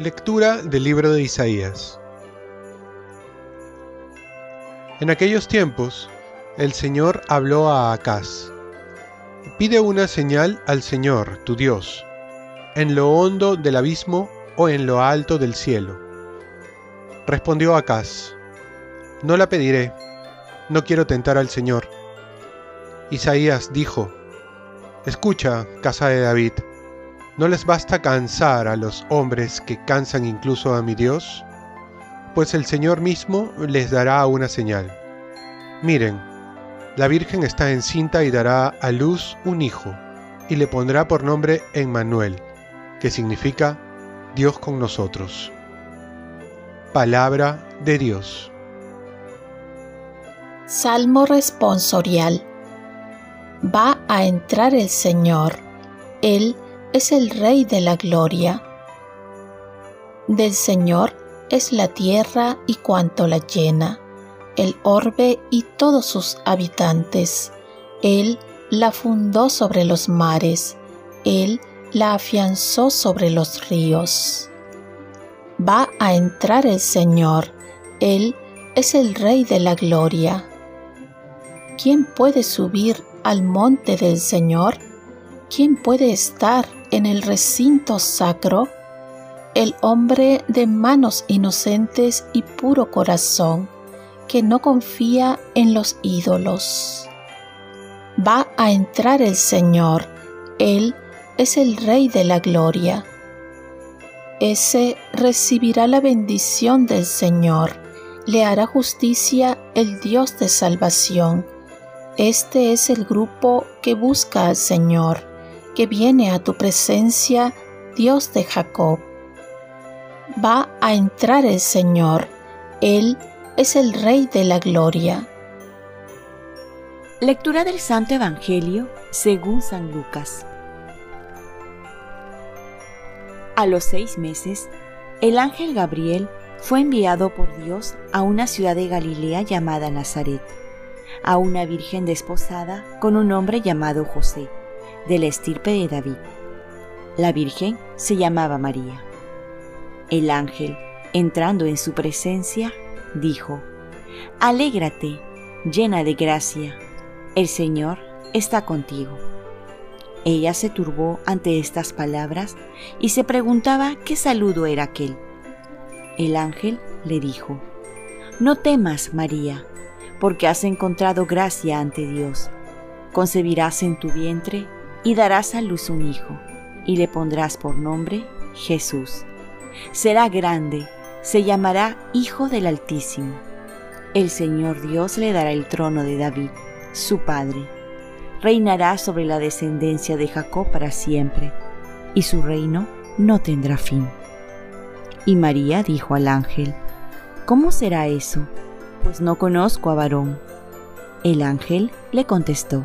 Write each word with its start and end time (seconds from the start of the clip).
Lectura 0.00 0.62
del 0.62 0.84
libro 0.84 1.12
de 1.12 1.20
Isaías. 1.20 2.00
En 4.98 5.10
aquellos 5.10 5.46
tiempos, 5.46 6.08
el 6.56 6.72
Señor 6.72 7.20
habló 7.28 7.68
a 7.68 7.92
Acaz. 7.92 8.50
Pide 9.58 9.78
una 9.78 10.08
señal 10.08 10.58
al 10.66 10.80
Señor, 10.80 11.44
tu 11.44 11.54
Dios, 11.54 12.02
en 12.76 12.94
lo 12.94 13.10
hondo 13.10 13.56
del 13.56 13.76
abismo 13.76 14.30
o 14.56 14.70
en 14.70 14.86
lo 14.86 15.02
alto 15.02 15.36
del 15.36 15.54
cielo. 15.54 16.00
Respondió 17.26 17.76
Acaz, 17.76 18.32
no 19.22 19.36
la 19.36 19.50
pediré, 19.50 19.92
no 20.70 20.82
quiero 20.82 21.06
tentar 21.06 21.36
al 21.36 21.50
Señor. 21.50 21.86
Isaías 23.10 23.70
dijo, 23.70 24.10
Escucha, 25.04 25.66
casa 25.82 26.08
de 26.08 26.20
David, 26.20 26.52
¿No 27.40 27.48
les 27.48 27.64
basta 27.64 28.02
cansar 28.02 28.68
a 28.68 28.76
los 28.76 29.06
hombres 29.08 29.62
que 29.62 29.82
cansan 29.86 30.26
incluso 30.26 30.74
a 30.74 30.82
mi 30.82 30.94
Dios? 30.94 31.42
Pues 32.34 32.52
el 32.52 32.66
Señor 32.66 33.00
mismo 33.00 33.50
les 33.66 33.90
dará 33.90 34.26
una 34.26 34.46
señal. 34.46 34.94
Miren, 35.80 36.20
la 36.96 37.08
Virgen 37.08 37.42
está 37.42 37.70
encinta 37.70 38.24
y 38.24 38.30
dará 38.30 38.74
a 38.82 38.92
luz 38.92 39.38
un 39.46 39.62
hijo, 39.62 39.90
y 40.50 40.56
le 40.56 40.66
pondrá 40.66 41.08
por 41.08 41.24
nombre 41.24 41.62
Emmanuel, 41.72 42.36
que 43.00 43.08
significa 43.08 43.78
Dios 44.34 44.58
con 44.58 44.78
nosotros. 44.78 45.50
Palabra 46.92 47.66
de 47.86 47.96
Dios. 47.96 48.52
Salmo 50.66 51.24
responsorial. 51.24 52.42
Va 53.74 53.98
a 54.08 54.26
entrar 54.26 54.74
el 54.74 54.90
Señor. 54.90 55.54
Él 56.20 56.54
es 56.92 57.12
el 57.12 57.30
Rey 57.30 57.64
de 57.64 57.80
la 57.80 57.96
Gloria. 57.96 58.62
Del 60.26 60.52
Señor 60.54 61.12
es 61.48 61.72
la 61.72 61.88
tierra 61.88 62.58
y 62.66 62.74
cuanto 62.76 63.28
la 63.28 63.38
llena, 63.38 64.00
el 64.56 64.76
orbe 64.82 65.38
y 65.50 65.64
todos 65.76 66.06
sus 66.06 66.38
habitantes. 66.44 67.52
Él 68.02 68.38
la 68.70 68.90
fundó 68.90 69.50
sobre 69.50 69.84
los 69.84 70.08
mares, 70.08 70.76
Él 71.24 71.60
la 71.92 72.14
afianzó 72.14 72.90
sobre 72.90 73.30
los 73.30 73.68
ríos. 73.68 74.48
Va 75.60 75.88
a 76.00 76.14
entrar 76.14 76.66
el 76.66 76.80
Señor, 76.80 77.52
Él 78.00 78.34
es 78.74 78.94
el 78.94 79.14
Rey 79.14 79.44
de 79.44 79.60
la 79.60 79.76
Gloria. 79.76 80.44
¿Quién 81.80 82.04
puede 82.04 82.42
subir 82.42 83.02
al 83.22 83.42
monte 83.42 83.96
del 83.96 84.18
Señor? 84.18 84.89
¿Quién 85.54 85.74
puede 85.74 86.12
estar 86.12 86.68
en 86.92 87.06
el 87.06 87.22
recinto 87.22 87.98
sacro? 87.98 88.68
El 89.56 89.74
hombre 89.80 90.44
de 90.46 90.68
manos 90.68 91.24
inocentes 91.26 92.24
y 92.32 92.42
puro 92.42 92.92
corazón, 92.92 93.68
que 94.28 94.44
no 94.44 94.60
confía 94.60 95.40
en 95.56 95.74
los 95.74 95.96
ídolos. 96.02 97.08
Va 98.16 98.46
a 98.56 98.70
entrar 98.70 99.22
el 99.22 99.34
Señor, 99.34 100.06
Él 100.60 100.94
es 101.36 101.56
el 101.56 101.78
Rey 101.78 102.06
de 102.06 102.22
la 102.22 102.38
Gloria. 102.38 103.04
Ese 104.38 104.96
recibirá 105.12 105.88
la 105.88 106.00
bendición 106.00 106.86
del 106.86 107.04
Señor, 107.04 107.72
le 108.24 108.44
hará 108.44 108.66
justicia 108.66 109.58
el 109.74 109.98
Dios 109.98 110.38
de 110.38 110.48
salvación. 110.48 111.44
Este 112.16 112.72
es 112.72 112.88
el 112.88 113.04
grupo 113.04 113.64
que 113.82 113.94
busca 113.94 114.46
al 114.46 114.54
Señor 114.54 115.29
que 115.74 115.86
viene 115.86 116.30
a 116.30 116.38
tu 116.38 116.54
presencia, 116.54 117.52
Dios 117.96 118.32
de 118.32 118.44
Jacob. 118.44 118.98
Va 120.44 120.68
a 120.80 120.94
entrar 120.94 121.44
el 121.44 121.60
Señor, 121.60 122.28
Él 122.80 123.16
es 123.56 123.76
el 123.76 123.92
Rey 123.92 124.28
de 124.32 124.44
la 124.44 124.58
Gloria. 124.58 125.26
Lectura 127.20 127.64
del 127.64 127.78
Santo 127.78 128.14
Evangelio 128.14 128.88
según 129.10 129.60
San 129.60 129.92
Lucas. 129.92 130.46
A 133.56 133.66
los 133.66 133.84
seis 133.84 134.16
meses, 134.16 134.68
el 135.20 135.38
ángel 135.38 135.74
Gabriel 135.74 136.28
fue 136.58 136.80
enviado 136.80 137.34
por 137.34 137.54
Dios 137.62 137.94
a 138.12 138.22
una 138.22 138.46
ciudad 138.46 138.74
de 138.74 138.88
Galilea 138.88 139.42
llamada 139.42 139.90
Nazaret, 139.90 140.40
a 141.22 141.36
una 141.36 141.66
virgen 141.66 142.06
desposada 142.06 142.84
con 143.00 143.16
un 143.16 143.32
hombre 143.32 143.60
llamado 143.60 144.04
José 144.04 144.48
de 145.08 145.18
la 145.18 145.26
estirpe 145.26 145.70
de 145.70 145.88
David. 145.88 146.16
La 147.16 147.32
Virgen 147.32 147.78
se 147.96 148.16
llamaba 148.16 148.58
María. 148.58 149.02
El 150.10 150.30
ángel, 150.30 150.76
entrando 151.12 151.66
en 151.66 151.76
su 151.76 151.92
presencia, 151.92 152.72
dijo, 153.14 153.60
Alégrate, 154.38 155.20
llena 155.64 156.04
de 156.04 156.14
gracia, 156.14 156.78
el 157.34 157.48
Señor 157.48 157.98
está 158.32 158.64
contigo. 158.64 159.18
Ella 160.24 160.54
se 160.54 160.68
turbó 160.68 161.18
ante 161.26 161.58
estas 161.58 161.92
palabras 161.92 162.56
y 162.98 163.10
se 163.10 163.24
preguntaba 163.24 163.96
qué 164.04 164.16
saludo 164.16 164.66
era 164.66 164.84
aquel. 164.84 165.16
El 166.18 166.36
ángel 166.36 166.78
le 167.04 167.20
dijo, 167.20 167.60
No 168.38 168.56
temas, 168.56 169.14
María, 169.14 169.64
porque 170.18 170.46
has 170.46 170.64
encontrado 170.64 171.26
gracia 171.26 171.80
ante 171.80 172.06
Dios. 172.06 172.50
Concebirás 173.12 173.82
en 173.82 173.98
tu 173.98 174.10
vientre 174.10 174.66
y 175.04 175.14
darás 175.14 175.54
a 175.54 175.60
luz 175.60 175.90
un 175.90 176.06
hijo, 176.06 176.38
y 176.84 176.96
le 176.96 177.08
pondrás 177.08 177.56
por 177.56 177.76
nombre 177.76 178.24
Jesús. 178.54 179.24
Será 179.92 180.28
grande, 180.28 180.88
se 181.22 181.44
llamará 181.44 181.96
Hijo 182.12 182.48
del 182.48 182.66
Altísimo. 182.66 183.34
El 184.14 184.30
Señor 184.30 184.80
Dios 184.80 185.18
le 185.18 185.32
dará 185.32 185.52
el 185.52 185.68
trono 185.68 186.02
de 186.02 186.16
David, 186.16 186.50
su 186.92 187.18
padre. 187.18 187.68
Reinará 188.42 188.98
sobre 188.98 189.24
la 189.24 189.38
descendencia 189.38 190.16
de 190.16 190.28
Jacob 190.28 190.70
para 190.70 190.90
siempre, 190.90 191.52
y 192.14 192.22
su 192.22 192.42
reino 192.42 192.86
no 193.18 193.38
tendrá 193.38 193.76
fin. 193.76 194.08
Y 195.26 195.36
María 195.36 195.82
dijo 195.82 196.14
al 196.14 196.26
ángel, 196.26 196.74
¿Cómo 197.46 197.70
será 197.70 198.06
eso? 198.06 198.46
Pues 199.02 199.20
no 199.20 199.36
conozco 199.36 199.90
a 199.90 199.94
varón. 199.94 200.38
El 201.22 201.42
ángel 201.42 201.90
le 202.12 202.24
contestó, 202.24 202.84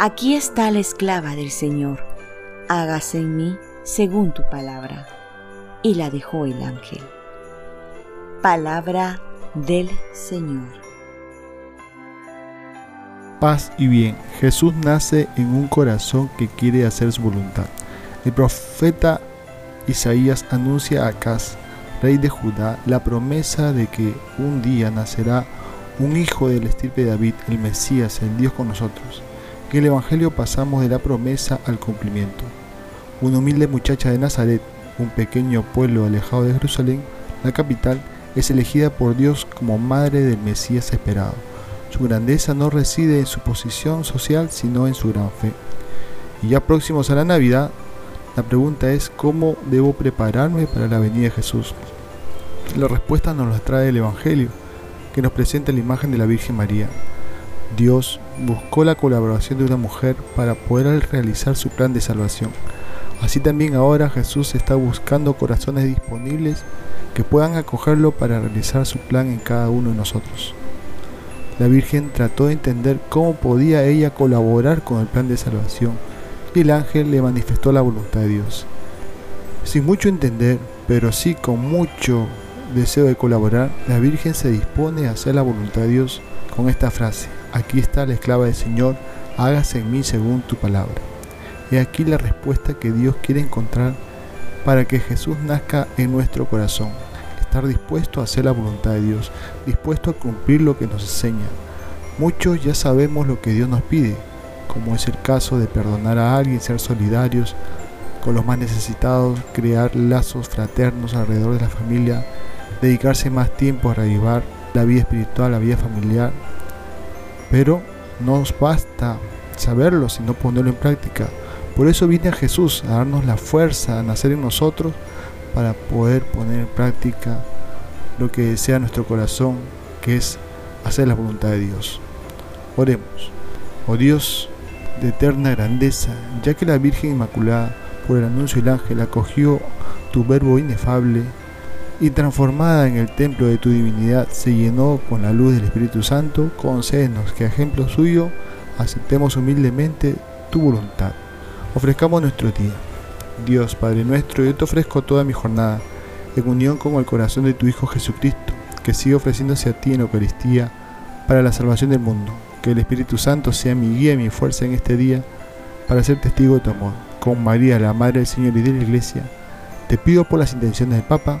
Aquí 0.00 0.36
está 0.36 0.70
la 0.70 0.78
esclava 0.78 1.34
del 1.34 1.50
Señor, 1.50 1.98
hágase 2.68 3.18
en 3.18 3.36
mí 3.36 3.58
según 3.82 4.30
tu 4.30 4.48
palabra. 4.48 5.08
Y 5.82 5.96
la 5.96 6.08
dejó 6.08 6.44
el 6.44 6.62
ángel. 6.62 7.02
Palabra 8.40 9.20
del 9.54 9.90
Señor. 10.12 10.68
Paz 13.40 13.72
y 13.76 13.88
bien, 13.88 14.16
Jesús 14.38 14.72
nace 14.72 15.26
en 15.34 15.52
un 15.52 15.66
corazón 15.66 16.30
que 16.38 16.46
quiere 16.46 16.86
hacer 16.86 17.10
su 17.10 17.22
voluntad. 17.22 17.66
El 18.24 18.32
profeta 18.32 19.20
Isaías 19.88 20.44
anuncia 20.52 21.06
a 21.06 21.08
Acaz, 21.08 21.56
rey 22.02 22.18
de 22.18 22.28
Judá, 22.28 22.78
la 22.86 23.02
promesa 23.02 23.72
de 23.72 23.88
que 23.88 24.14
un 24.38 24.62
día 24.62 24.92
nacerá 24.92 25.44
un 25.98 26.16
hijo 26.16 26.48
del 26.48 26.68
estirpe 26.68 27.02
de 27.02 27.10
David, 27.10 27.34
el 27.48 27.58
Mesías, 27.58 28.22
el 28.22 28.36
Dios 28.36 28.52
con 28.52 28.68
nosotros 28.68 29.24
que 29.70 29.78
el 29.78 29.86
Evangelio 29.86 30.30
pasamos 30.30 30.82
de 30.82 30.88
la 30.88 30.98
promesa 30.98 31.60
al 31.66 31.78
cumplimiento. 31.78 32.44
Una 33.20 33.38
humilde 33.38 33.66
muchacha 33.66 34.10
de 34.10 34.18
Nazaret, 34.18 34.62
un 34.98 35.10
pequeño 35.10 35.62
pueblo 35.62 36.06
alejado 36.06 36.44
de 36.44 36.54
Jerusalén, 36.54 37.02
la 37.44 37.52
capital, 37.52 38.00
es 38.34 38.50
elegida 38.50 38.90
por 38.90 39.16
Dios 39.16 39.46
como 39.46 39.78
madre 39.78 40.22
del 40.22 40.38
Mesías 40.38 40.92
esperado. 40.92 41.34
Su 41.90 42.04
grandeza 42.04 42.54
no 42.54 42.70
reside 42.70 43.18
en 43.18 43.26
su 43.26 43.40
posición 43.40 44.04
social, 44.04 44.50
sino 44.50 44.86
en 44.86 44.94
su 44.94 45.12
gran 45.12 45.30
fe. 45.30 45.52
Y 46.42 46.48
ya 46.48 46.60
próximos 46.60 47.10
a 47.10 47.14
la 47.14 47.24
Navidad, 47.24 47.70
la 48.36 48.42
pregunta 48.42 48.92
es 48.92 49.10
cómo 49.10 49.56
debo 49.70 49.92
prepararme 49.92 50.66
para 50.66 50.88
la 50.88 50.98
venida 50.98 51.24
de 51.24 51.30
Jesús. 51.30 51.74
La 52.76 52.88
respuesta 52.88 53.34
nos 53.34 53.48
la 53.52 53.58
trae 53.58 53.88
el 53.88 53.96
Evangelio, 53.96 54.48
que 55.14 55.22
nos 55.22 55.32
presenta 55.32 55.72
la 55.72 55.80
imagen 55.80 56.10
de 56.10 56.18
la 56.18 56.26
Virgen 56.26 56.56
María. 56.56 56.88
Dios 57.76 58.20
buscó 58.38 58.84
la 58.84 58.94
colaboración 58.94 59.58
de 59.58 59.66
una 59.66 59.76
mujer 59.76 60.16
para 60.34 60.54
poder 60.54 61.08
realizar 61.10 61.56
su 61.56 61.68
plan 61.68 61.92
de 61.92 62.00
salvación. 62.00 62.50
Así 63.20 63.40
también 63.40 63.74
ahora 63.74 64.10
Jesús 64.10 64.54
está 64.54 64.74
buscando 64.74 65.34
corazones 65.34 65.84
disponibles 65.84 66.62
que 67.14 67.24
puedan 67.24 67.56
acogerlo 67.56 68.12
para 68.12 68.40
realizar 68.40 68.86
su 68.86 68.98
plan 68.98 69.26
en 69.28 69.38
cada 69.38 69.70
uno 69.70 69.90
de 69.90 69.96
nosotros. 69.96 70.54
La 71.58 71.66
Virgen 71.66 72.10
trató 72.12 72.46
de 72.46 72.52
entender 72.52 73.00
cómo 73.08 73.34
podía 73.34 73.84
ella 73.84 74.14
colaborar 74.14 74.82
con 74.82 75.00
el 75.00 75.08
plan 75.08 75.28
de 75.28 75.36
salvación 75.36 75.92
y 76.54 76.60
el 76.60 76.70
ángel 76.70 77.10
le 77.10 77.20
manifestó 77.20 77.72
la 77.72 77.80
voluntad 77.80 78.20
de 78.20 78.28
Dios. 78.28 78.64
Sin 79.64 79.84
mucho 79.84 80.08
entender, 80.08 80.58
pero 80.86 81.10
sí 81.10 81.34
con 81.34 81.60
mucho 81.60 82.26
deseo 82.74 83.06
de 83.06 83.16
colaborar, 83.16 83.70
la 83.88 83.98
Virgen 83.98 84.34
se 84.34 84.50
dispone 84.50 85.08
a 85.08 85.12
hacer 85.12 85.34
la 85.34 85.42
voluntad 85.42 85.82
de 85.82 85.88
Dios 85.88 86.20
con 86.54 86.68
esta 86.68 86.90
frase, 86.90 87.28
aquí 87.52 87.78
está 87.78 88.06
la 88.06 88.14
esclava 88.14 88.46
del 88.46 88.54
Señor, 88.54 88.96
hágase 89.36 89.78
en 89.78 89.90
mí 89.90 90.02
según 90.02 90.42
tu 90.42 90.56
palabra. 90.56 90.94
Y 91.70 91.76
aquí 91.76 92.04
la 92.04 92.18
respuesta 92.18 92.74
que 92.74 92.90
Dios 92.92 93.16
quiere 93.22 93.40
encontrar 93.40 93.94
para 94.64 94.84
que 94.84 95.00
Jesús 95.00 95.38
nazca 95.38 95.86
en 95.96 96.12
nuestro 96.12 96.46
corazón. 96.46 96.90
Estar 97.40 97.66
dispuesto 97.66 98.20
a 98.20 98.24
hacer 98.24 98.44
la 98.44 98.52
voluntad 98.52 98.92
de 98.92 99.00
Dios, 99.00 99.30
dispuesto 99.64 100.10
a 100.10 100.14
cumplir 100.14 100.60
lo 100.60 100.78
que 100.78 100.86
nos 100.86 101.02
enseña. 101.02 101.46
Muchos 102.18 102.62
ya 102.62 102.74
sabemos 102.74 103.26
lo 103.26 103.40
que 103.40 103.52
Dios 103.52 103.68
nos 103.68 103.82
pide, 103.82 104.16
como 104.66 104.94
es 104.94 105.06
el 105.06 105.20
caso 105.22 105.58
de 105.58 105.66
perdonar 105.66 106.18
a 106.18 106.36
alguien, 106.36 106.60
ser 106.60 106.80
solidarios 106.80 107.54
con 108.22 108.34
los 108.34 108.44
más 108.44 108.58
necesitados, 108.58 109.40
crear 109.52 109.94
lazos 109.94 110.48
fraternos 110.48 111.14
alrededor 111.14 111.54
de 111.54 111.60
la 111.60 111.68
familia, 111.68 112.26
dedicarse 112.80 113.30
más 113.30 113.56
tiempo 113.56 113.90
a 113.90 113.94
revivar 113.94 114.42
la 114.74 114.84
vida 114.84 115.00
espiritual, 115.00 115.52
la 115.52 115.58
vida 115.58 115.76
familiar. 115.76 116.32
Pero 117.50 117.82
no 118.20 118.38
nos 118.38 118.54
basta 118.58 119.18
saberlo, 119.56 120.08
sino 120.08 120.34
ponerlo 120.34 120.70
en 120.70 120.76
práctica. 120.76 121.28
Por 121.76 121.88
eso 121.88 122.08
viene 122.08 122.28
a 122.28 122.32
Jesús 122.32 122.82
a 122.86 122.96
darnos 122.98 123.24
la 123.24 123.36
fuerza, 123.36 123.98
a 123.98 124.02
nacer 124.02 124.32
en 124.32 124.40
nosotros, 124.40 124.92
para 125.54 125.72
poder 125.72 126.22
poner 126.22 126.60
en 126.60 126.66
práctica 126.66 127.40
lo 128.18 128.30
que 128.30 128.42
desea 128.42 128.78
nuestro 128.78 129.04
corazón, 129.04 129.58
que 130.02 130.16
es 130.16 130.38
hacer 130.84 131.08
la 131.08 131.14
voluntad 131.14 131.48
de 131.48 131.60
Dios. 131.60 132.00
Oremos. 132.76 133.30
Oh 133.86 133.96
Dios 133.96 134.48
de 135.00 135.08
eterna 135.08 135.50
grandeza, 135.50 136.10
ya 136.42 136.54
que 136.54 136.66
la 136.66 136.78
Virgen 136.78 137.12
Inmaculada, 137.12 137.74
por 138.06 138.18
el 138.18 138.24
anuncio 138.24 138.60
del 138.60 138.74
ángel, 138.74 139.00
acogió 139.00 139.60
tu 140.12 140.24
verbo 140.24 140.58
inefable 140.58 141.22
y 142.00 142.10
transformada 142.10 142.86
en 142.88 142.96
el 142.96 143.14
templo 143.14 143.46
de 143.46 143.58
tu 143.58 143.70
divinidad 143.70 144.28
se 144.30 144.54
llenó 144.54 145.00
con 145.08 145.22
la 145.22 145.32
luz 145.32 145.54
del 145.54 145.64
Espíritu 145.64 146.02
Santo, 146.02 146.50
concédenos 146.56 147.32
que 147.32 147.44
a 147.44 147.48
ejemplo 147.48 147.88
suyo 147.88 148.30
aceptemos 148.78 149.36
humildemente 149.36 150.14
tu 150.50 150.60
voluntad 150.60 151.12
ofrezcamos 151.74 152.20
nuestro 152.20 152.50
día. 152.50 152.72
Dios, 153.46 153.76
Padre 153.76 154.04
nuestro, 154.04 154.44
yo 154.44 154.54
te 154.54 154.64
ofrezco 154.64 155.02
toda 155.02 155.22
mi 155.22 155.32
jornada, 155.32 155.80
en 156.34 156.48
unión 156.48 156.76
con 156.76 156.94
el 156.94 157.04
corazón 157.04 157.44
de 157.44 157.54
tu 157.54 157.66
Hijo 157.66 157.86
Jesucristo, 157.86 158.52
que 158.82 158.94
sigue 158.94 159.14
ofreciéndose 159.14 159.70
a 159.70 159.80
ti 159.80 159.94
en 159.94 160.00
Eucaristía 160.00 160.72
para 161.26 161.42
la 161.42 161.52
salvación 161.52 161.90
del 161.90 162.00
mundo. 162.00 162.32
Que 162.62 162.72
el 162.72 162.78
Espíritu 162.78 163.16
Santo 163.16 163.52
sea 163.52 163.76
mi 163.76 163.96
guía 163.96 164.14
y 164.14 164.16
mi 164.16 164.30
fuerza 164.30 164.64
en 164.64 164.74
este 164.74 164.96
día 164.96 165.22
para 165.86 166.02
ser 166.02 166.20
testigo 166.20 166.54
de 166.54 166.60
tu 166.60 166.70
amor. 166.70 166.92
Con 167.20 167.42
María, 167.42 167.78
la 167.78 167.92
Madre 167.92 168.20
del 168.20 168.26
Señor 168.26 168.56
y 168.56 168.62
de 168.62 168.72
la 168.72 168.82
Iglesia, 168.82 169.22
te 169.88 169.96
pido 169.96 170.24
por 170.24 170.40
las 170.40 170.52
intenciones 170.52 170.96
del 170.96 171.06
Papa, 171.06 171.40